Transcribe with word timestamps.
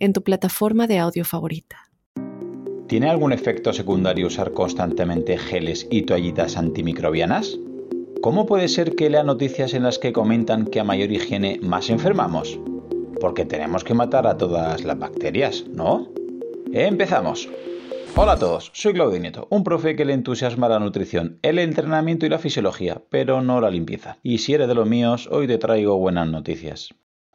en 0.00 0.12
tu 0.12 0.22
plataforma 0.22 0.86
de 0.86 0.98
audio 0.98 1.24
favorita. 1.24 1.90
¿Tiene 2.88 3.08
algún 3.08 3.32
efecto 3.32 3.72
secundario 3.72 4.26
usar 4.26 4.52
constantemente 4.52 5.38
geles 5.38 5.86
y 5.90 6.02
toallitas 6.02 6.56
antimicrobianas? 6.56 7.56
¿Cómo 8.20 8.46
puede 8.46 8.66
ser 8.66 8.96
que 8.96 9.08
lea 9.08 9.22
noticias 9.22 9.74
en 9.74 9.84
las 9.84 9.98
que 9.98 10.12
comentan 10.12 10.64
que 10.66 10.80
a 10.80 10.84
mayor 10.84 11.12
higiene 11.12 11.60
más 11.62 11.88
enfermamos? 11.88 12.58
Porque 13.20 13.44
tenemos 13.44 13.84
que 13.84 13.94
matar 13.94 14.26
a 14.26 14.36
todas 14.36 14.82
las 14.84 14.98
bacterias, 14.98 15.66
¿no? 15.68 16.08
Empezamos. 16.72 17.48
Hola 18.16 18.32
a 18.32 18.38
todos, 18.38 18.72
soy 18.74 18.92
Claudio 18.94 19.20
Nieto, 19.20 19.46
un 19.50 19.62
profe 19.62 19.94
que 19.94 20.04
le 20.04 20.14
entusiasma 20.14 20.68
la 20.68 20.80
nutrición, 20.80 21.38
el 21.42 21.60
entrenamiento 21.60 22.26
y 22.26 22.28
la 22.28 22.40
fisiología, 22.40 23.02
pero 23.08 23.40
no 23.40 23.60
la 23.60 23.70
limpieza. 23.70 24.18
Y 24.24 24.38
si 24.38 24.54
eres 24.54 24.66
de 24.66 24.74
los 24.74 24.88
míos, 24.88 25.28
hoy 25.30 25.46
te 25.46 25.58
traigo 25.58 25.96
buenas 25.96 26.28
noticias. 26.28 26.90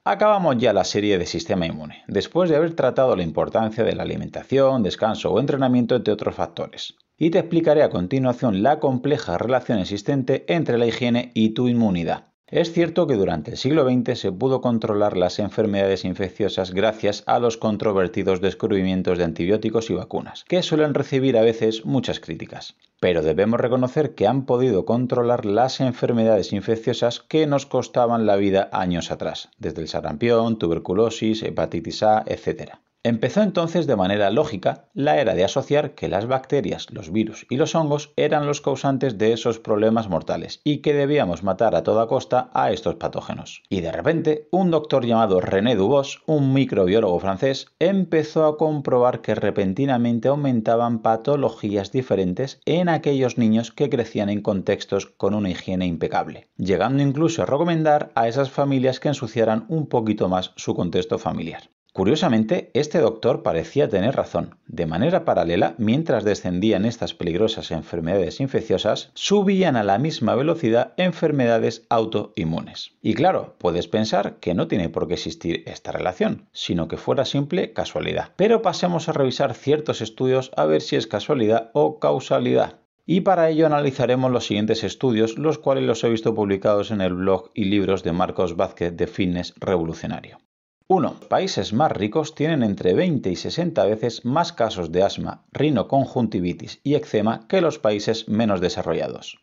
Acabamos 0.08 0.58
ya 0.60 0.72
la 0.72 0.84
serie 0.84 1.18
de 1.18 1.26
sistema 1.26 1.66
inmune, 1.66 2.04
después 2.08 2.48
de 2.48 2.56
haber 2.56 2.76
tratado 2.76 3.16
la 3.16 3.24
importancia 3.24 3.84
de 3.84 3.96
la 3.96 4.04
alimentación, 4.04 4.84
descanso 4.84 5.32
o 5.32 5.40
entrenamiento 5.40 5.96
entre 5.96 6.14
otros 6.14 6.36
factores. 6.36 6.94
Y 7.18 7.32
te 7.32 7.40
explicaré 7.40 7.82
a 7.82 7.90
continuación 7.90 8.62
la 8.62 8.80
compleja 8.80 9.40
relación 9.40 9.80
existente 9.80 10.46
entre 10.48 10.78
la 10.78 10.86
higiene 10.86 11.32
y 11.34 11.56
tu 11.56 11.68
inmunidad. 11.68 12.35
Es 12.48 12.74
cierto 12.74 13.08
que 13.08 13.16
durante 13.16 13.50
el 13.50 13.58
siglo 13.58 13.90
XX 13.90 14.20
se 14.20 14.32
pudo 14.32 14.62
controlar 14.62 15.18
las 15.18 15.40
enfermedades 15.40 16.06
infecciosas 16.06 16.76
gracias 16.76 17.24
a 17.26 17.40
los 17.40 17.58
controvertidos 17.58 18.40
descubrimientos 18.40 19.18
de 19.18 19.24
antibióticos 19.24 19.90
y 19.90 19.96
vacunas, 19.96 20.46
que 20.48 20.62
suelen 20.62 20.94
recibir 20.94 21.40
a 21.40 21.42
veces 21.42 21.86
muchas 21.86 22.20
críticas. 22.20 22.76
Pero 23.00 23.24
debemos 23.24 23.60
reconocer 23.60 24.14
que 24.14 24.28
han 24.28 24.46
podido 24.46 24.86
controlar 24.86 25.44
las 25.44 25.80
enfermedades 25.80 26.54
infecciosas 26.54 27.20
que 27.20 27.48
nos 27.48 27.66
costaban 27.66 28.28
la 28.28 28.36
vida 28.36 28.70
años 28.72 29.10
atrás, 29.10 29.50
desde 29.58 29.82
el 29.82 29.88
sarampión, 29.88 30.60
tuberculosis, 30.60 31.42
hepatitis 31.42 32.04
A, 32.04 32.24
etc. 32.28 32.78
Empezó 33.06 33.44
entonces 33.44 33.86
de 33.86 33.96
manera 33.96 34.32
lógica 34.32 34.90
la 34.96 35.22
era 35.22 35.36
de 35.36 35.44
asociar 35.44 35.94
que 35.94 36.10
las 36.10 36.26
bacterias, 36.26 36.88
los 36.90 37.12
virus 37.12 37.46
y 37.52 37.58
los 37.58 37.76
hongos 37.76 38.12
eran 38.16 38.48
los 38.48 38.62
causantes 38.62 39.20
de 39.20 39.32
esos 39.32 39.60
problemas 39.60 40.10
mortales 40.10 40.60
y 40.64 40.80
que 40.80 40.96
debíamos 40.96 41.44
matar 41.44 41.76
a 41.76 41.84
toda 41.84 42.08
costa 42.08 42.50
a 42.56 42.72
estos 42.72 42.96
patógenos. 42.96 43.62
Y 43.70 43.82
de 43.82 43.92
repente, 43.92 44.48
un 44.50 44.72
doctor 44.72 45.06
llamado 45.06 45.40
René 45.40 45.76
Dubos, 45.76 46.24
un 46.26 46.52
microbiólogo 46.52 47.20
francés, 47.20 47.68
empezó 47.78 48.44
a 48.48 48.58
comprobar 48.58 49.22
que 49.22 49.36
repentinamente 49.36 50.30
aumentaban 50.30 51.04
patologías 51.04 51.92
diferentes 51.92 52.60
en 52.66 52.90
aquellos 52.90 53.38
niños 53.38 53.72
que 53.72 53.88
crecían 53.88 54.30
en 54.30 54.42
contextos 54.42 55.06
con 55.06 55.36
una 55.36 55.52
higiene 55.52 55.86
impecable, 55.86 56.48
llegando 56.58 57.04
incluso 57.04 57.44
a 57.44 57.46
recomendar 57.46 58.12
a 58.16 58.28
esas 58.28 58.50
familias 58.50 59.00
que 59.00 59.10
ensuciaran 59.10 59.66
un 59.68 59.86
poquito 59.86 60.28
más 60.28 60.54
su 60.56 60.74
contexto 60.74 61.20
familiar. 61.20 61.70
Curiosamente, 61.96 62.72
este 62.74 63.00
doctor 63.00 63.42
parecía 63.42 63.88
tener 63.88 64.18
razón. 64.18 64.58
De 64.68 64.86
manera 64.86 65.24
paralela, 65.24 65.76
mientras 65.78 66.26
descendían 66.26 66.84
estas 66.84 67.14
peligrosas 67.14 67.72
enfermedades 67.72 68.42
infecciosas, 68.42 69.12
subían 69.14 69.78
a 69.78 69.84
la 69.86 69.98
misma 69.98 70.36
velocidad 70.36 70.92
enfermedades 70.98 71.86
autoinmunes. 71.88 72.92
Y 73.02 73.14
claro, 73.14 73.56
puedes 73.60 73.88
pensar 73.88 74.36
que 74.42 74.54
no 74.54 74.68
tiene 74.68 74.90
por 74.90 75.08
qué 75.08 75.14
existir 75.14 75.64
esta 75.68 75.94
relación, 75.94 76.50
sino 76.52 76.90
que 76.90 76.98
fuera 76.98 77.24
simple 77.24 77.72
casualidad. 77.72 78.34
Pero 78.36 78.62
pasemos 78.62 79.08
a 79.08 79.14
revisar 79.14 79.54
ciertos 79.54 80.02
estudios 80.02 80.52
a 80.58 80.66
ver 80.66 80.82
si 80.82 80.98
es 80.98 81.08
casualidad 81.08 81.72
o 81.72 82.00
causalidad. 82.00 82.82
Y 83.06 83.22
para 83.22 83.50
ello 83.50 83.68
analizaremos 83.68 84.34
los 84.34 84.46
siguientes 84.46 84.84
estudios, 84.84 85.38
los 85.38 85.60
cuales 85.60 85.86
los 85.86 86.04
he 86.04 86.10
visto 86.10 86.36
publicados 86.36 86.92
en 86.92 87.00
el 87.00 87.14
blog 87.14 87.52
y 87.54 87.64
libros 87.64 88.04
de 88.04 88.12
Marcos 88.12 88.58
Vázquez 88.58 88.98
de 88.98 89.08
Fitness 89.08 89.54
Revolucionario. 89.56 90.40
1. 90.88 91.16
Países 91.30 91.74
más 91.74 91.92
ricos 91.92 92.36
tienen 92.36 92.62
entre 92.62 92.94
20 92.94 93.32
y 93.32 93.36
60 93.36 93.84
veces 93.86 94.24
más 94.24 94.54
casos 94.54 94.92
de 94.92 95.02
asma, 95.02 95.44
rinoconjuntivitis 95.52 96.80
y 96.84 96.94
eczema 96.94 97.48
que 97.48 97.60
los 97.60 97.80
países 97.80 98.30
menos 98.30 98.62
desarrollados. 98.62 99.40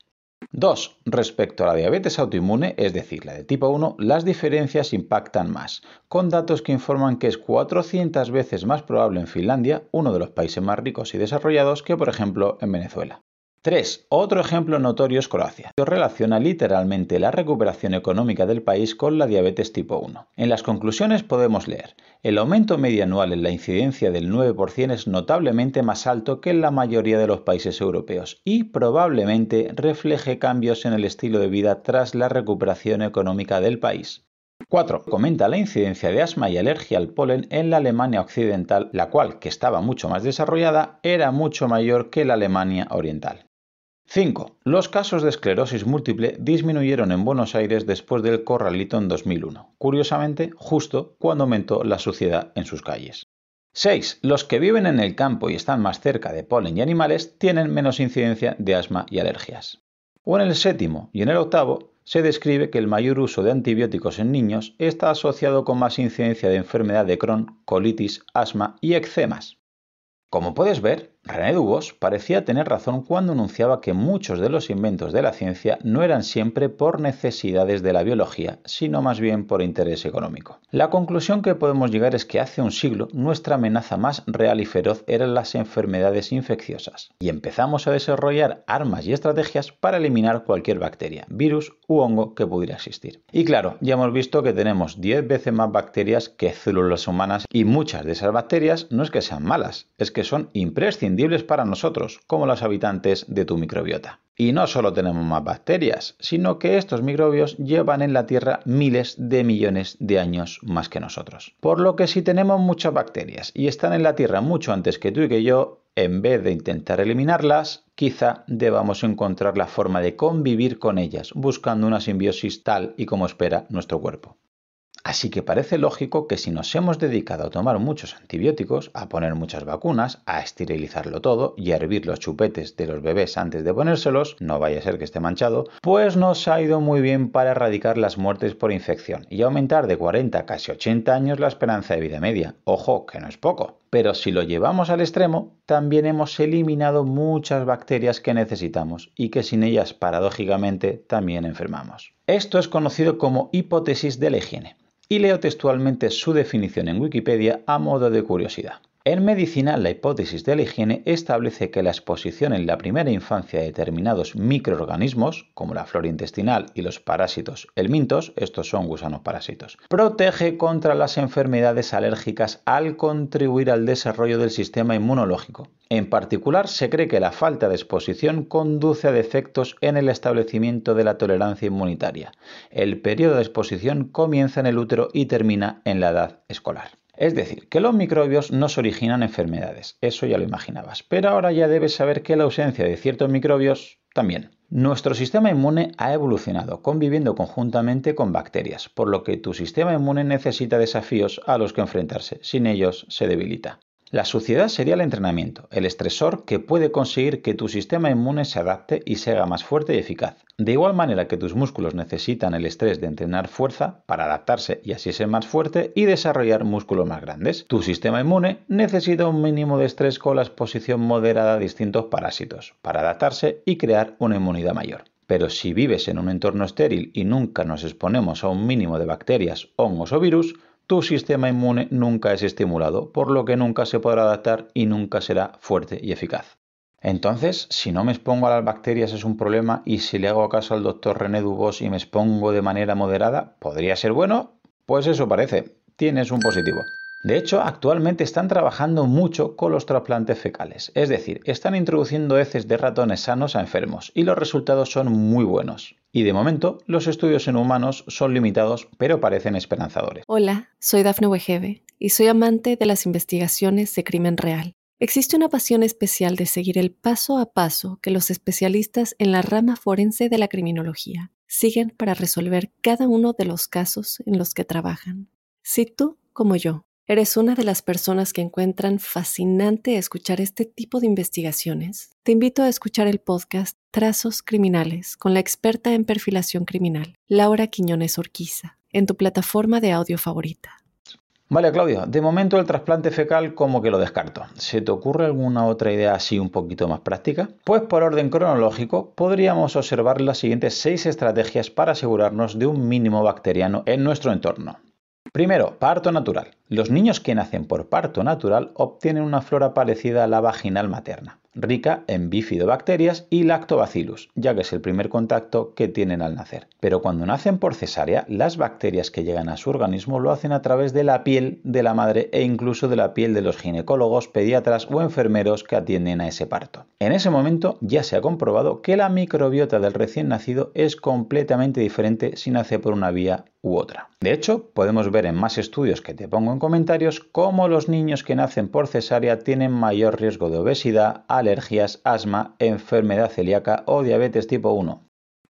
2. 0.52 1.00
Respecto 1.04 1.64
a 1.64 1.66
la 1.66 1.74
diabetes 1.74 2.20
autoinmune, 2.20 2.76
es 2.78 2.92
decir, 2.92 3.26
la 3.26 3.34
de 3.34 3.42
tipo 3.42 3.70
1, 3.70 3.96
las 3.98 4.24
diferencias 4.24 4.92
impactan 4.92 5.50
más, 5.50 5.82
con 6.06 6.28
datos 6.28 6.62
que 6.62 6.70
informan 6.70 7.18
que 7.18 7.26
es 7.26 7.38
400 7.38 8.30
veces 8.30 8.64
más 8.64 8.84
probable 8.84 9.18
en 9.18 9.26
Finlandia, 9.26 9.82
uno 9.90 10.12
de 10.12 10.20
los 10.20 10.30
países 10.30 10.62
más 10.62 10.78
ricos 10.78 11.12
y 11.12 11.18
desarrollados, 11.18 11.82
que 11.82 11.96
por 11.96 12.08
ejemplo 12.08 12.56
en 12.60 12.70
Venezuela. 12.70 13.20
3. 13.64 14.06
Otro 14.08 14.40
ejemplo 14.40 14.80
notorio 14.80 15.20
es 15.20 15.28
Croacia. 15.28 15.70
Relaciona 15.76 16.40
literalmente 16.40 17.20
la 17.20 17.30
recuperación 17.30 17.94
económica 17.94 18.44
del 18.44 18.60
país 18.60 18.96
con 18.96 19.18
la 19.18 19.28
diabetes 19.28 19.72
tipo 19.72 20.00
1. 20.00 20.26
En 20.36 20.48
las 20.48 20.64
conclusiones 20.64 21.22
podemos 21.22 21.68
leer, 21.68 21.94
el 22.24 22.38
aumento 22.38 22.76
medio 22.76 23.04
anual 23.04 23.32
en 23.32 23.44
la 23.44 23.50
incidencia 23.50 24.10
del 24.10 24.32
9% 24.32 24.92
es 24.92 25.06
notablemente 25.06 25.84
más 25.84 26.08
alto 26.08 26.40
que 26.40 26.50
en 26.50 26.60
la 26.60 26.72
mayoría 26.72 27.20
de 27.20 27.28
los 27.28 27.42
países 27.42 27.80
europeos 27.80 28.42
y 28.44 28.64
probablemente 28.64 29.70
refleje 29.76 30.40
cambios 30.40 30.84
en 30.84 30.94
el 30.94 31.04
estilo 31.04 31.38
de 31.38 31.46
vida 31.46 31.84
tras 31.84 32.16
la 32.16 32.28
recuperación 32.28 33.00
económica 33.00 33.60
del 33.60 33.78
país. 33.78 34.26
4. 34.68 35.04
Comenta 35.04 35.46
la 35.46 35.58
incidencia 35.58 36.10
de 36.10 36.20
asma 36.20 36.50
y 36.50 36.58
alergia 36.58 36.98
al 36.98 37.10
polen 37.10 37.46
en 37.50 37.70
la 37.70 37.76
Alemania 37.76 38.22
occidental, 38.22 38.90
la 38.92 39.08
cual, 39.08 39.38
que 39.38 39.48
estaba 39.48 39.80
mucho 39.80 40.08
más 40.08 40.24
desarrollada, 40.24 40.98
era 41.04 41.30
mucho 41.30 41.68
mayor 41.68 42.10
que 42.10 42.24
la 42.24 42.34
Alemania 42.34 42.88
oriental. 42.90 43.46
5. 44.14 44.58
Los 44.64 44.90
casos 44.90 45.22
de 45.22 45.30
esclerosis 45.30 45.86
múltiple 45.86 46.36
disminuyeron 46.38 47.12
en 47.12 47.24
Buenos 47.24 47.54
Aires 47.54 47.86
después 47.86 48.22
del 48.22 48.44
corralito 48.44 48.98
en 48.98 49.08
2001, 49.08 49.74
curiosamente 49.78 50.50
justo 50.54 51.16
cuando 51.18 51.44
aumentó 51.44 51.82
la 51.82 51.98
suciedad 51.98 52.52
en 52.54 52.66
sus 52.66 52.82
calles. 52.82 53.28
6. 53.72 54.18
Los 54.20 54.44
que 54.44 54.58
viven 54.58 54.84
en 54.84 55.00
el 55.00 55.14
campo 55.14 55.48
y 55.48 55.54
están 55.54 55.80
más 55.80 56.00
cerca 56.00 56.30
de 56.30 56.44
polen 56.44 56.76
y 56.76 56.82
animales 56.82 57.38
tienen 57.38 57.72
menos 57.72 58.00
incidencia 58.00 58.54
de 58.58 58.74
asma 58.74 59.06
y 59.08 59.18
alergias. 59.18 59.80
O 60.24 60.38
en 60.38 60.46
el 60.46 60.56
séptimo 60.56 61.08
y 61.14 61.22
en 61.22 61.30
el 61.30 61.38
octavo 61.38 61.94
se 62.04 62.20
describe 62.20 62.68
que 62.68 62.76
el 62.76 62.88
mayor 62.88 63.18
uso 63.18 63.42
de 63.42 63.52
antibióticos 63.52 64.18
en 64.18 64.30
niños 64.30 64.74
está 64.76 65.08
asociado 65.08 65.64
con 65.64 65.78
más 65.78 65.98
incidencia 65.98 66.50
de 66.50 66.56
enfermedad 66.56 67.06
de 67.06 67.16
Crohn, 67.16 67.62
colitis, 67.64 68.26
asma 68.34 68.76
y 68.82 68.92
eczemas. 68.92 69.56
Como 70.32 70.54
puedes 70.54 70.80
ver, 70.80 71.14
René 71.24 71.52
Dubos 71.52 71.92
parecía 71.92 72.44
tener 72.44 72.68
razón 72.68 73.04
cuando 73.04 73.32
anunciaba 73.32 73.80
que 73.80 73.92
muchos 73.92 74.40
de 74.40 74.48
los 74.48 74.70
inventos 74.70 75.12
de 75.12 75.22
la 75.22 75.32
ciencia 75.32 75.78
no 75.84 76.02
eran 76.02 76.24
siempre 76.24 76.68
por 76.68 77.00
necesidades 77.00 77.80
de 77.80 77.92
la 77.92 78.02
biología, 78.02 78.58
sino 78.64 79.02
más 79.02 79.20
bien 79.20 79.46
por 79.46 79.62
interés 79.62 80.04
económico. 80.04 80.58
La 80.72 80.90
conclusión 80.90 81.40
que 81.40 81.54
podemos 81.54 81.92
llegar 81.92 82.16
es 82.16 82.24
que 82.24 82.40
hace 82.40 82.60
un 82.60 82.72
siglo 82.72 83.06
nuestra 83.12 83.54
amenaza 83.54 83.96
más 83.96 84.24
real 84.26 84.60
y 84.60 84.64
feroz 84.64 85.04
eran 85.06 85.32
las 85.32 85.54
enfermedades 85.54 86.32
infecciosas, 86.32 87.12
y 87.20 87.28
empezamos 87.28 87.86
a 87.86 87.92
desarrollar 87.92 88.64
armas 88.66 89.06
y 89.06 89.12
estrategias 89.12 89.70
para 89.70 89.98
eliminar 89.98 90.42
cualquier 90.42 90.80
bacteria, 90.80 91.24
virus 91.28 91.72
u 91.86 92.00
hongo 92.00 92.34
que 92.34 92.48
pudiera 92.48 92.74
existir. 92.74 93.22
Y 93.30 93.44
claro, 93.44 93.76
ya 93.80 93.94
hemos 93.94 94.12
visto 94.12 94.42
que 94.42 94.52
tenemos 94.52 95.00
10 95.00 95.28
veces 95.28 95.52
más 95.52 95.70
bacterias 95.70 96.28
que 96.28 96.52
células 96.52 97.06
humanas 97.06 97.46
y 97.48 97.64
muchas 97.64 98.04
de 98.04 98.12
esas 98.12 98.32
bacterias 98.32 98.88
no 98.90 99.04
es 99.04 99.12
que 99.12 99.22
sean 99.22 99.44
malas, 99.44 99.88
es 99.98 100.10
que 100.10 100.24
son 100.24 100.50
imprescindibles 100.52 101.11
para 101.46 101.64
nosotros, 101.64 102.20
como 102.26 102.46
los 102.46 102.62
habitantes 102.62 103.26
de 103.28 103.44
tu 103.44 103.56
microbiota. 103.56 104.20
Y 104.36 104.52
no 104.52 104.66
solo 104.66 104.92
tenemos 104.92 105.24
más 105.24 105.44
bacterias, 105.44 106.16
sino 106.18 106.58
que 106.58 106.78
estos 106.78 107.02
microbios 107.02 107.56
llevan 107.58 108.00
en 108.02 108.12
la 108.12 108.26
Tierra 108.26 108.60
miles 108.64 109.14
de 109.18 109.44
millones 109.44 109.96
de 110.00 110.18
años 110.18 110.58
más 110.62 110.88
que 110.88 111.00
nosotros. 111.00 111.54
Por 111.60 111.80
lo 111.80 111.96
que 111.96 112.06
si 112.06 112.22
tenemos 112.22 112.58
muchas 112.58 112.94
bacterias 112.94 113.52
y 113.54 113.68
están 113.68 113.92
en 113.92 114.02
la 114.02 114.14
Tierra 114.14 114.40
mucho 114.40 114.72
antes 114.72 114.98
que 114.98 115.12
tú 115.12 115.20
y 115.20 115.28
que 115.28 115.42
yo, 115.42 115.84
en 115.96 116.22
vez 116.22 116.42
de 116.42 116.52
intentar 116.52 117.00
eliminarlas, 117.00 117.84
quizá 117.94 118.44
debamos 118.46 119.04
encontrar 119.04 119.58
la 119.58 119.66
forma 119.66 120.00
de 120.00 120.16
convivir 120.16 120.78
con 120.78 120.98
ellas, 120.98 121.32
buscando 121.34 121.86
una 121.86 122.00
simbiosis 122.00 122.64
tal 122.64 122.94
y 122.96 123.04
como 123.04 123.26
espera 123.26 123.66
nuestro 123.68 124.00
cuerpo. 124.00 124.38
Así 125.04 125.30
que 125.30 125.42
parece 125.42 125.78
lógico 125.78 126.28
que 126.28 126.36
si 126.36 126.52
nos 126.52 126.72
hemos 126.76 126.98
dedicado 126.98 127.46
a 127.46 127.50
tomar 127.50 127.80
muchos 127.80 128.14
antibióticos, 128.14 128.92
a 128.94 129.08
poner 129.08 129.34
muchas 129.34 129.64
vacunas, 129.64 130.22
a 130.26 130.40
esterilizarlo 130.40 131.20
todo 131.20 131.54
y 131.56 131.72
a 131.72 131.76
hervir 131.76 132.06
los 132.06 132.20
chupetes 132.20 132.76
de 132.76 132.86
los 132.86 133.02
bebés 133.02 133.36
antes 133.36 133.64
de 133.64 133.74
ponérselos, 133.74 134.36
no 134.38 134.60
vaya 134.60 134.78
a 134.78 134.82
ser 134.82 134.98
que 134.98 135.04
esté 135.04 135.18
manchado, 135.18 135.64
pues 135.80 136.16
nos 136.16 136.46
ha 136.46 136.60
ido 136.62 136.80
muy 136.80 137.00
bien 137.00 137.30
para 137.30 137.50
erradicar 137.50 137.98
las 137.98 138.16
muertes 138.16 138.54
por 138.54 138.70
infección 138.70 139.26
y 139.28 139.42
aumentar 139.42 139.88
de 139.88 139.96
40 139.96 140.38
a 140.38 140.46
casi 140.46 140.70
80 140.70 141.12
años 141.12 141.40
la 141.40 141.48
esperanza 141.48 141.94
de 141.94 142.00
vida 142.00 142.20
media. 142.20 142.54
Ojo, 142.64 143.04
que 143.04 143.18
no 143.18 143.28
es 143.28 143.38
poco. 143.38 143.80
Pero 143.90 144.14
si 144.14 144.30
lo 144.30 144.42
llevamos 144.42 144.88
al 144.88 145.00
extremo, 145.00 145.56
también 145.66 146.06
hemos 146.06 146.40
eliminado 146.40 147.04
muchas 147.04 147.66
bacterias 147.66 148.20
que 148.20 148.32
necesitamos 148.34 149.10
y 149.16 149.28
que 149.28 149.42
sin 149.42 149.64
ellas, 149.64 149.92
paradójicamente, 149.92 150.92
también 151.06 151.44
enfermamos. 151.44 152.14
Esto 152.26 152.58
es 152.58 152.68
conocido 152.68 153.18
como 153.18 153.50
hipótesis 153.52 154.18
de 154.18 154.30
la 154.30 154.38
higiene. 154.38 154.76
Y 155.12 155.18
leo 155.18 155.40
textualmente 155.40 156.08
su 156.08 156.32
definición 156.32 156.88
en 156.88 156.98
Wikipedia 156.98 157.60
a 157.66 157.78
modo 157.78 158.08
de 158.08 158.22
curiosidad. 158.22 158.76
En 159.04 159.24
medicina, 159.24 159.76
la 159.78 159.90
hipótesis 159.90 160.44
de 160.44 160.54
la 160.54 160.62
higiene 160.62 161.02
establece 161.06 161.72
que 161.72 161.82
la 161.82 161.90
exposición 161.90 162.52
en 162.52 162.66
la 162.66 162.78
primera 162.78 163.10
infancia 163.10 163.58
de 163.58 163.64
determinados 163.64 164.36
microorganismos, 164.36 165.50
como 165.54 165.74
la 165.74 165.86
flora 165.86 166.06
intestinal 166.06 166.66
y 166.74 166.82
los 166.82 167.00
parásitos 167.00 167.66
helmintos, 167.74 168.32
estos 168.36 168.68
son 168.68 168.86
gusanos 168.86 169.22
parásitos, 169.22 169.76
protege 169.88 170.56
contra 170.56 170.94
las 170.94 171.18
enfermedades 171.18 171.94
alérgicas 171.94 172.62
al 172.64 172.96
contribuir 172.96 173.72
al 173.72 173.86
desarrollo 173.86 174.38
del 174.38 174.52
sistema 174.52 174.94
inmunológico. 174.94 175.66
En 175.88 176.08
particular, 176.08 176.68
se 176.68 176.88
cree 176.88 177.08
que 177.08 177.18
la 177.18 177.32
falta 177.32 177.68
de 177.68 177.74
exposición 177.74 178.44
conduce 178.44 179.08
a 179.08 179.12
defectos 179.12 179.74
en 179.80 179.96
el 179.96 180.08
establecimiento 180.10 180.94
de 180.94 181.02
la 181.02 181.18
tolerancia 181.18 181.66
inmunitaria. 181.66 182.30
El 182.70 183.00
periodo 183.00 183.34
de 183.34 183.42
exposición 183.42 184.04
comienza 184.04 184.60
en 184.60 184.66
el 184.66 184.78
útero 184.78 185.08
y 185.12 185.26
termina 185.26 185.82
en 185.84 185.98
la 185.98 186.10
edad 186.10 186.38
escolar. 186.46 187.01
Es 187.22 187.36
decir, 187.36 187.68
que 187.68 187.78
los 187.78 187.94
microbios 187.94 188.50
no 188.50 188.68
se 188.68 188.80
originan 188.80 189.22
enfermedades, 189.22 189.96
eso 190.00 190.26
ya 190.26 190.38
lo 190.38 190.42
imaginabas, 190.42 191.04
pero 191.04 191.28
ahora 191.28 191.52
ya 191.52 191.68
debes 191.68 191.94
saber 191.94 192.24
que 192.24 192.34
la 192.34 192.42
ausencia 192.42 192.84
de 192.84 192.96
ciertos 192.96 193.30
microbios 193.30 194.00
también. 194.12 194.50
Nuestro 194.70 195.14
sistema 195.14 195.48
inmune 195.48 195.92
ha 195.98 196.12
evolucionado 196.12 196.82
conviviendo 196.82 197.36
conjuntamente 197.36 198.16
con 198.16 198.32
bacterias, 198.32 198.88
por 198.88 199.08
lo 199.08 199.22
que 199.22 199.36
tu 199.36 199.54
sistema 199.54 199.94
inmune 199.94 200.24
necesita 200.24 200.78
desafíos 200.78 201.40
a 201.46 201.58
los 201.58 201.72
que 201.72 201.82
enfrentarse, 201.82 202.40
sin 202.42 202.66
ellos 202.66 203.06
se 203.08 203.28
debilita. 203.28 203.78
La 204.12 204.26
suciedad 204.26 204.68
sería 204.68 204.92
el 204.92 205.00
entrenamiento, 205.00 205.68
el 205.70 205.86
estresor 205.86 206.44
que 206.44 206.58
puede 206.58 206.92
conseguir 206.92 207.40
que 207.40 207.54
tu 207.54 207.68
sistema 207.68 208.10
inmune 208.10 208.44
se 208.44 208.58
adapte 208.58 209.00
y 209.06 209.16
se 209.16 209.30
haga 209.30 209.46
más 209.46 209.64
fuerte 209.64 209.94
y 209.94 209.98
eficaz. 209.98 210.36
De 210.58 210.72
igual 210.72 210.92
manera 210.92 211.28
que 211.28 211.38
tus 211.38 211.54
músculos 211.54 211.94
necesitan 211.94 212.52
el 212.52 212.66
estrés 212.66 213.00
de 213.00 213.06
entrenar 213.06 213.48
fuerza 213.48 214.02
para 214.04 214.26
adaptarse 214.26 214.82
y 214.84 214.92
así 214.92 215.14
ser 215.14 215.28
más 215.28 215.46
fuerte 215.46 215.92
y 215.94 216.04
desarrollar 216.04 216.64
músculos 216.64 217.08
más 217.08 217.22
grandes, 217.22 217.64
tu 217.68 217.80
sistema 217.80 218.20
inmune 218.20 218.58
necesita 218.68 219.26
un 219.26 219.40
mínimo 219.40 219.78
de 219.78 219.86
estrés 219.86 220.18
con 220.18 220.36
la 220.36 220.42
exposición 220.42 221.00
moderada 221.00 221.54
a 221.54 221.58
distintos 221.58 222.04
parásitos 222.10 222.74
para 222.82 223.00
adaptarse 223.00 223.62
y 223.64 223.78
crear 223.78 224.14
una 224.18 224.36
inmunidad 224.36 224.74
mayor. 224.74 225.04
Pero 225.26 225.48
si 225.48 225.72
vives 225.72 226.08
en 226.08 226.18
un 226.18 226.28
entorno 226.28 226.66
estéril 226.66 227.12
y 227.14 227.24
nunca 227.24 227.64
nos 227.64 227.82
exponemos 227.82 228.44
a 228.44 228.48
un 228.48 228.66
mínimo 228.66 228.98
de 228.98 229.06
bacterias, 229.06 229.70
hongos 229.76 230.12
o 230.12 230.20
virus, 230.20 230.54
tu 230.86 231.02
sistema 231.02 231.48
inmune 231.48 231.88
nunca 231.90 232.32
es 232.32 232.42
estimulado, 232.42 233.12
por 233.12 233.30
lo 233.30 233.44
que 233.44 233.56
nunca 233.56 233.86
se 233.86 234.00
podrá 234.00 234.22
adaptar 234.22 234.68
y 234.74 234.86
nunca 234.86 235.20
será 235.20 235.52
fuerte 235.58 235.98
y 236.02 236.12
eficaz. 236.12 236.58
Entonces, 237.00 237.66
si 237.70 237.90
no 237.90 238.04
me 238.04 238.12
expongo 238.12 238.46
a 238.46 238.50
las 238.50 238.64
bacterias 238.64 239.12
es 239.12 239.24
un 239.24 239.36
problema 239.36 239.82
y 239.84 239.98
si 239.98 240.18
le 240.18 240.28
hago 240.28 240.48
caso 240.48 240.74
al 240.74 240.84
doctor 240.84 241.18
René 241.18 241.40
Dubos 241.40 241.82
y 241.82 241.90
me 241.90 241.96
expongo 241.96 242.52
de 242.52 242.62
manera 242.62 242.94
moderada, 242.94 243.56
¿podría 243.58 243.96
ser 243.96 244.12
bueno? 244.12 244.52
Pues 244.86 245.06
eso 245.08 245.28
parece. 245.28 245.76
Tienes 245.96 246.30
un 246.30 246.40
positivo. 246.40 246.80
De 247.24 247.36
hecho, 247.36 247.62
actualmente 247.62 248.24
están 248.24 248.48
trabajando 248.48 249.06
mucho 249.06 249.54
con 249.54 249.70
los 249.70 249.86
trasplantes 249.86 250.40
fecales, 250.40 250.90
es 250.96 251.08
decir, 251.08 251.40
están 251.44 251.76
introduciendo 251.76 252.36
heces 252.36 252.66
de 252.66 252.76
ratones 252.76 253.20
sanos 253.20 253.54
a 253.54 253.60
enfermos 253.60 254.10
y 254.12 254.24
los 254.24 254.36
resultados 254.36 254.90
son 254.90 255.12
muy 255.12 255.44
buenos. 255.44 255.94
Y 256.10 256.24
de 256.24 256.32
momento, 256.32 256.78
los 256.86 257.06
estudios 257.06 257.46
en 257.46 257.54
humanos 257.54 258.04
son 258.08 258.34
limitados, 258.34 258.88
pero 258.98 259.20
parecen 259.20 259.54
esperanzadores. 259.54 260.24
Hola, 260.26 260.70
soy 260.80 261.04
Dafne 261.04 261.28
Wegebe 261.28 261.84
y 262.00 262.08
soy 262.08 262.26
amante 262.26 262.76
de 262.76 262.86
las 262.86 263.06
investigaciones 263.06 263.94
de 263.94 264.02
crimen 264.02 264.36
real. 264.36 264.74
Existe 264.98 265.36
una 265.36 265.48
pasión 265.48 265.84
especial 265.84 266.34
de 266.34 266.46
seguir 266.46 266.76
el 266.76 266.90
paso 266.90 267.38
a 267.38 267.52
paso 267.52 268.00
que 268.02 268.10
los 268.10 268.30
especialistas 268.30 269.14
en 269.18 269.30
la 269.30 269.42
rama 269.42 269.76
forense 269.76 270.28
de 270.28 270.38
la 270.38 270.48
criminología 270.48 271.30
siguen 271.46 271.94
para 271.96 272.14
resolver 272.14 272.72
cada 272.82 273.06
uno 273.06 273.32
de 273.32 273.44
los 273.44 273.68
casos 273.68 274.20
en 274.26 274.38
los 274.38 274.54
que 274.54 274.64
trabajan. 274.64 275.28
Si 275.62 275.86
tú, 275.86 276.18
como 276.32 276.56
yo, 276.56 276.84
¿Eres 277.08 277.36
una 277.36 277.56
de 277.56 277.64
las 277.64 277.82
personas 277.82 278.32
que 278.32 278.42
encuentran 278.42 279.00
fascinante 279.00 279.96
escuchar 279.96 280.40
este 280.40 280.64
tipo 280.64 281.00
de 281.00 281.06
investigaciones? 281.06 282.10
Te 282.22 282.30
invito 282.30 282.62
a 282.62 282.68
escuchar 282.68 283.08
el 283.08 283.18
podcast 283.18 283.76
Trazos 283.90 284.40
Criminales 284.40 285.16
con 285.16 285.34
la 285.34 285.40
experta 285.40 285.94
en 285.94 286.04
perfilación 286.04 286.64
criminal, 286.64 287.16
Laura 287.26 287.66
Quiñones 287.66 288.18
Orquiza, 288.18 288.78
en 288.92 289.06
tu 289.06 289.16
plataforma 289.16 289.80
de 289.80 289.90
audio 289.90 290.16
favorita. 290.16 290.76
Vale, 291.48 291.72
Claudio, 291.72 292.06
de 292.06 292.20
momento 292.20 292.56
el 292.56 292.66
trasplante 292.66 293.10
fecal 293.10 293.52
como 293.54 293.82
que 293.82 293.90
lo 293.90 293.98
descarto. 293.98 294.44
¿Se 294.54 294.80
te 294.80 294.92
ocurre 294.92 295.24
alguna 295.24 295.66
otra 295.66 295.92
idea 295.92 296.14
así 296.14 296.38
un 296.38 296.50
poquito 296.50 296.86
más 296.86 297.00
práctica? 297.00 297.48
Pues 297.64 297.82
por 297.82 298.04
orden 298.04 298.30
cronológico 298.30 299.12
podríamos 299.16 299.74
observar 299.74 300.20
las 300.20 300.38
siguientes 300.38 300.74
seis 300.74 301.04
estrategias 301.06 301.68
para 301.68 301.92
asegurarnos 301.92 302.60
de 302.60 302.66
un 302.66 302.88
mínimo 302.88 303.24
bacteriano 303.24 303.82
en 303.86 304.04
nuestro 304.04 304.30
entorno. 304.30 304.78
Primero, 305.32 305.78
parto 305.78 306.12
natural. 306.12 306.50
Los 306.72 306.90
niños 306.90 307.20
que 307.20 307.34
nacen 307.34 307.66
por 307.66 307.90
parto 307.90 308.24
natural 308.24 308.70
obtienen 308.72 309.24
una 309.24 309.42
flora 309.42 309.74
parecida 309.74 310.24
a 310.24 310.26
la 310.26 310.40
vaginal 310.40 310.88
materna, 310.88 311.38
rica 311.54 312.02
en 312.06 312.30
bifidobacterias 312.30 313.26
y 313.28 313.42
lactobacillus, 313.42 314.30
ya 314.36 314.54
que 314.54 314.62
es 314.62 314.72
el 314.72 314.80
primer 314.80 315.10
contacto 315.10 315.74
que 315.74 315.88
tienen 315.88 316.22
al 316.22 316.34
nacer. 316.34 316.68
Pero 316.80 317.02
cuando 317.02 317.26
nacen 317.26 317.58
por 317.58 317.74
cesárea, 317.74 318.24
las 318.26 318.56
bacterias 318.56 319.10
que 319.10 319.22
llegan 319.22 319.50
a 319.50 319.58
su 319.58 319.68
organismo 319.68 320.18
lo 320.18 320.30
hacen 320.30 320.52
a 320.52 320.62
través 320.62 320.94
de 320.94 321.04
la 321.04 321.24
piel 321.24 321.60
de 321.62 321.82
la 321.82 321.92
madre 321.92 322.30
e 322.32 322.40
incluso 322.40 322.88
de 322.88 322.96
la 322.96 323.12
piel 323.12 323.34
de 323.34 323.42
los 323.42 323.58
ginecólogos, 323.58 324.28
pediatras 324.28 324.88
o 324.90 325.02
enfermeros 325.02 325.64
que 325.64 325.76
atienden 325.76 326.22
a 326.22 326.28
ese 326.28 326.46
parto. 326.46 326.86
En 327.00 327.12
ese 327.12 327.28
momento 327.28 327.76
ya 327.82 328.02
se 328.02 328.16
ha 328.16 328.22
comprobado 328.22 328.80
que 328.80 328.96
la 328.96 329.10
microbiota 329.10 329.78
del 329.78 329.92
recién 329.92 330.28
nacido 330.28 330.72
es 330.74 330.96
completamente 330.96 331.82
diferente 331.82 332.38
si 332.38 332.50
nace 332.50 332.78
por 332.78 332.94
una 332.94 333.10
vía 333.10 333.44
u 333.60 333.76
otra. 333.76 334.08
De 334.20 334.32
hecho, 334.32 334.70
podemos 334.74 335.10
ver 335.10 335.26
en 335.26 335.36
más 335.36 335.56
estudios 335.56 336.00
que 336.00 336.14
te 336.14 336.28
pongo 336.28 336.52
en 336.52 336.58
comentarios 336.62 337.18
cómo 337.18 337.66
los 337.66 337.88
niños 337.88 338.22
que 338.22 338.36
nacen 338.36 338.68
por 338.68 338.86
cesárea 338.86 339.40
tienen 339.40 339.72
mayor 339.72 340.20
riesgo 340.20 340.48
de 340.48 340.58
obesidad, 340.58 341.24
alergias, 341.26 342.00
asma, 342.04 342.54
enfermedad 342.60 343.32
celíaca 343.32 343.82
o 343.86 344.04
diabetes 344.04 344.46
tipo 344.46 344.70
1. 344.70 345.04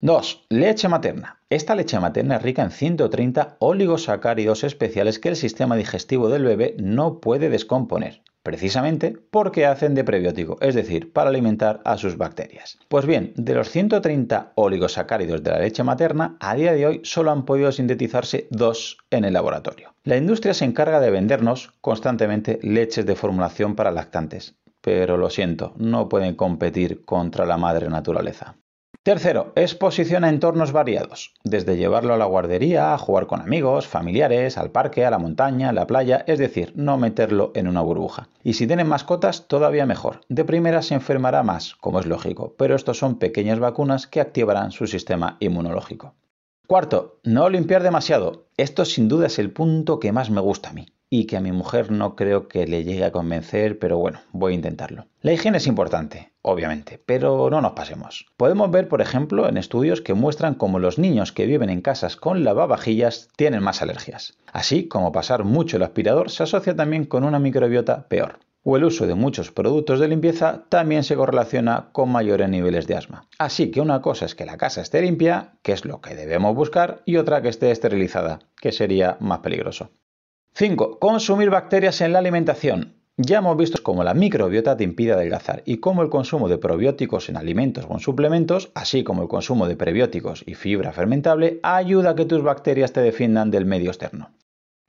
2. 0.01 0.45
Leche 0.49 0.87
materna. 0.87 1.41
Esta 1.49 1.73
leche 1.73 1.99
materna 1.99 2.35
es 2.35 2.43
rica 2.43 2.61
en 2.61 2.69
130 2.69 3.55
oligosacáridos 3.57 4.63
especiales 4.63 5.17
que 5.17 5.29
el 5.29 5.35
sistema 5.35 5.75
digestivo 5.75 6.29
del 6.29 6.43
bebé 6.43 6.75
no 6.77 7.19
puede 7.19 7.49
descomponer 7.49 8.21
precisamente 8.43 9.17
porque 9.31 9.65
hacen 9.65 9.95
de 9.95 10.03
prebiótico, 10.03 10.57
es 10.61 10.75
decir, 10.75 11.11
para 11.13 11.29
alimentar 11.29 11.81
a 11.85 11.97
sus 11.97 12.17
bacterias. 12.17 12.79
Pues 12.87 13.05
bien, 13.05 13.33
de 13.35 13.53
los 13.53 13.69
130 13.69 14.53
oligosacáridos 14.55 15.43
de 15.43 15.51
la 15.51 15.59
leche 15.59 15.83
materna, 15.83 16.37
a 16.39 16.55
día 16.55 16.73
de 16.73 16.85
hoy 16.85 17.01
solo 17.03 17.31
han 17.31 17.45
podido 17.45 17.71
sintetizarse 17.71 18.47
dos 18.49 18.97
en 19.09 19.25
el 19.25 19.33
laboratorio. 19.33 19.93
La 20.03 20.17
industria 20.17 20.53
se 20.53 20.65
encarga 20.65 20.99
de 20.99 21.11
vendernos 21.11 21.73
constantemente 21.81 22.59
leches 22.61 23.05
de 23.05 23.15
formulación 23.15 23.75
para 23.75 23.91
lactantes, 23.91 24.55
pero 24.81 25.17
lo 25.17 25.29
siento, 25.29 25.73
no 25.77 26.09
pueden 26.09 26.35
competir 26.35 27.03
contra 27.05 27.45
la 27.45 27.57
madre 27.57 27.89
naturaleza. 27.89 28.55
Tercero, 29.01 29.53
exposición 29.55 30.25
a 30.25 30.29
entornos 30.29 30.73
variados, 30.73 31.33
desde 31.45 31.77
llevarlo 31.77 32.13
a 32.13 32.17
la 32.17 32.25
guardería, 32.25 32.93
a 32.93 32.97
jugar 32.97 33.27
con 33.27 33.39
amigos, 33.39 33.87
familiares, 33.87 34.57
al 34.57 34.71
parque, 34.71 35.05
a 35.05 35.09
la 35.09 35.17
montaña, 35.17 35.69
a 35.69 35.73
la 35.73 35.87
playa, 35.87 36.25
es 36.27 36.37
decir, 36.37 36.73
no 36.75 36.97
meterlo 36.97 37.53
en 37.55 37.69
una 37.69 37.81
burbuja. 37.81 38.27
Y 38.43 38.55
si 38.55 38.67
tienen 38.67 38.89
mascotas, 38.89 39.47
todavía 39.47 39.85
mejor. 39.85 40.19
De 40.27 40.43
primera 40.43 40.81
se 40.81 40.95
enfermará 40.95 41.43
más, 41.43 41.75
como 41.75 42.01
es 42.01 42.07
lógico, 42.07 42.55
pero 42.57 42.75
estos 42.75 42.97
son 42.97 43.19
pequeñas 43.19 43.59
vacunas 43.59 44.05
que 44.05 44.19
activarán 44.19 44.71
su 44.71 44.85
sistema 44.85 45.37
inmunológico. 45.39 46.15
Cuarto, 46.67 47.21
no 47.23 47.49
limpiar 47.49 47.83
demasiado. 47.83 48.47
Esto 48.57 48.83
sin 48.83 49.07
duda 49.07 49.27
es 49.27 49.39
el 49.39 49.53
punto 49.53 50.01
que 50.01 50.11
más 50.11 50.29
me 50.29 50.41
gusta 50.41 50.71
a 50.71 50.73
mí 50.73 50.87
y 51.09 51.25
que 51.25 51.37
a 51.37 51.41
mi 51.41 51.51
mujer 51.51 51.91
no 51.91 52.15
creo 52.15 52.47
que 52.47 52.67
le 52.67 52.83
llegue 52.83 53.03
a 53.03 53.11
convencer, 53.11 53.79
pero 53.79 53.97
bueno, 53.97 54.19
voy 54.31 54.53
a 54.53 54.55
intentarlo. 54.55 55.07
La 55.21 55.33
higiene 55.33 55.57
es 55.57 55.67
importante, 55.67 56.31
obviamente, 56.41 57.01
pero 57.03 57.49
no 57.49 57.61
nos 57.61 57.73
pasemos. 57.73 58.27
Podemos 58.37 58.69
ver, 58.69 58.87
por 58.87 59.01
ejemplo, 59.01 59.49
en 59.49 59.57
estudios 59.57 60.01
que 60.01 60.13
muestran 60.13 60.55
cómo 60.55 60.79
los 60.79 60.99
niños 60.99 61.31
que 61.31 61.47
viven 61.47 61.69
en 61.69 61.81
casas 61.81 62.15
con 62.15 62.43
lavavajillas 62.43 63.29
tienen 63.35 63.63
más 63.63 63.81
alergias. 63.81 64.37
Así 64.53 64.87
como 64.87 65.11
pasar 65.11 65.43
mucho 65.43 65.77
el 65.77 65.83
aspirador 65.83 66.29
se 66.29 66.43
asocia 66.43 66.75
también 66.75 67.05
con 67.05 67.23
una 67.23 67.39
microbiota 67.39 68.07
peor. 68.07 68.39
O 68.63 68.75
el 68.75 68.83
uso 68.83 69.07
de 69.07 69.15
muchos 69.15 69.51
productos 69.51 69.99
de 69.99 70.09
limpieza 70.09 70.65
también 70.67 71.03
se 71.03 71.15
correlaciona 71.15 71.89
con 71.93 72.09
mayores 72.09 72.49
niveles 72.49 72.87
de 72.87 72.97
asma. 72.97 73.25
Así 73.37 73.71
que 73.71 73.79
una 73.79 74.01
cosa 74.01 74.25
es 74.25 74.35
que 74.35 74.45
la 74.45 74.57
casa 74.57 74.81
esté 74.81 75.01
limpia, 75.01 75.53
que 75.63 75.71
es 75.71 75.85
lo 75.85 76.01
que 76.01 76.13
debemos 76.13 76.53
buscar, 76.55 77.01
y 77.05 77.15
otra 77.15 77.41
que 77.41 77.47
esté 77.47 77.71
esterilizada, 77.71 78.39
que 78.61 78.73
sería 78.73 79.15
más 79.21 79.39
peligroso. 79.39 79.91
5. 80.53 80.99
Consumir 80.99 81.49
bacterias 81.49 82.01
en 82.01 82.13
la 82.13 82.19
alimentación. 82.19 82.95
Ya 83.21 83.39
hemos 83.39 83.57
visto 83.57 83.83
cómo 83.83 84.03
la 84.03 84.13
microbiota 84.13 84.77
te 84.77 84.85
impide 84.85 85.11
adelgazar 85.11 85.61
y 85.65 85.77
cómo 85.77 86.03
el 86.03 86.09
consumo 86.09 86.47
de 86.47 86.57
probióticos 86.57 87.27
en 87.27 87.35
alimentos 87.35 87.85
o 87.89 87.93
en 87.93 87.99
suplementos, 87.99 88.71
así 88.75 89.03
como 89.03 89.21
el 89.21 89.27
consumo 89.27 89.67
de 89.67 89.75
prebióticos 89.75 90.43
y 90.45 90.53
fibra 90.53 90.93
fermentable, 90.93 91.59
ayuda 91.61 92.11
a 92.11 92.15
que 92.15 92.25
tus 92.25 92.41
bacterias 92.43 92.93
te 92.93 93.01
defiendan 93.01 93.51
del 93.51 93.65
medio 93.65 93.89
externo. 93.89 94.31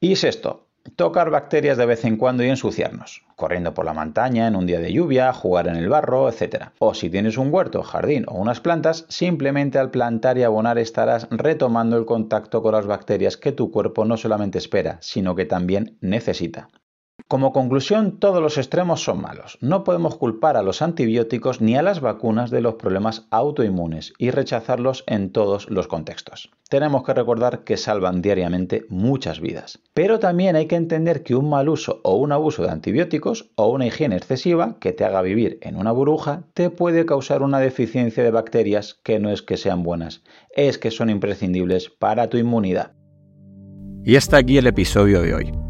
Y 0.01 0.17
sexto, 0.17 0.70
tocar 0.97 1.31
bacterias 1.31 1.77
de 1.77 1.87
vez 1.87 2.05
en 2.05 2.17
cuando 2.17 2.45
y 2.45 2.49
ensuciarnos, 2.49 3.23
corriendo 3.37 3.75
por 3.75 3.85
la 3.85 3.93
montaña 3.93 4.47
en 4.47 4.57
un 4.57 4.67
día 4.67 4.81
de 4.81 4.93
lluvia, 4.93 5.33
jugar 5.33 5.69
en 5.69 5.77
el 5.77 5.89
barro, 5.89 6.29
etc. 6.29 6.71
O 6.79 6.95
si 6.95 7.11
tienes 7.11 7.37
un 7.37 7.53
huerto, 7.53 7.83
jardín 7.83 8.25
o 8.29 8.35
unas 8.35 8.61
plantas, 8.61 9.07
simplemente 9.09 9.79
al 9.79 9.91
plantar 9.91 10.39
y 10.39 10.43
abonar 10.43 10.79
estarás 10.79 11.29
retomando 11.31 11.97
el 11.97 12.07
contacto 12.07 12.63
con 12.63 12.73
las 12.73 12.87
bacterias 12.87 13.37
que 13.37 13.53
tu 13.53 13.71
cuerpo 13.71 14.05
no 14.05 14.17
solamente 14.17 14.59
espera, 14.59 14.99
sino 15.01 15.35
que 15.35 15.45
también 15.45 15.99
necesita. 16.01 16.69
Como 17.31 17.53
conclusión, 17.53 18.19
todos 18.19 18.43
los 18.43 18.59
extremos 18.59 19.05
son 19.05 19.21
malos. 19.21 19.57
No 19.61 19.85
podemos 19.85 20.17
culpar 20.17 20.57
a 20.57 20.65
los 20.65 20.83
antibióticos 20.83 21.61
ni 21.61 21.77
a 21.77 21.83
las 21.83 22.01
vacunas 22.01 22.51
de 22.51 22.61
los 22.61 22.75
problemas 22.75 23.29
autoinmunes 23.31 24.15
y 24.19 24.33
rechazarlos 24.33 25.05
en 25.07 25.31
todos 25.31 25.71
los 25.71 25.87
contextos. 25.87 26.51
Tenemos 26.69 27.05
que 27.05 27.15
recordar 27.15 27.63
que 27.63 27.77
salvan 27.77 28.21
diariamente 28.21 28.85
muchas 28.89 29.39
vidas. 29.39 29.79
Pero 29.95 30.19
también 30.19 30.57
hay 30.57 30.67
que 30.67 30.75
entender 30.75 31.23
que 31.23 31.37
un 31.37 31.49
mal 31.49 31.69
uso 31.69 32.01
o 32.03 32.17
un 32.17 32.33
abuso 32.33 32.65
de 32.65 32.71
antibióticos 32.71 33.53
o 33.55 33.69
una 33.69 33.87
higiene 33.87 34.17
excesiva 34.17 34.79
que 34.81 34.93
te 34.93 35.05
haga 35.05 35.23
vivir 35.23 35.61
en 35.63 35.77
una 35.77 35.93
burbuja 35.93 36.43
te 36.53 36.69
puede 36.69 37.07
causar 37.07 37.43
una 37.43 37.61
deficiencia 37.61 38.25
de 38.25 38.33
bacterias 38.33 38.99
que 39.05 39.21
no 39.21 39.31
es 39.31 39.43
que 39.43 39.57
sean 39.57 39.85
buenas, 39.85 40.25
es 40.57 40.79
que 40.79 40.91
son 40.91 41.11
imprescindibles 41.11 41.91
para 41.91 42.29
tu 42.29 42.39
inmunidad. 42.39 42.91
Y 44.03 44.17
hasta 44.17 44.39
aquí 44.39 44.59
el 44.59 44.67
episodio 44.67 45.23
de 45.23 45.35
hoy. 45.35 45.70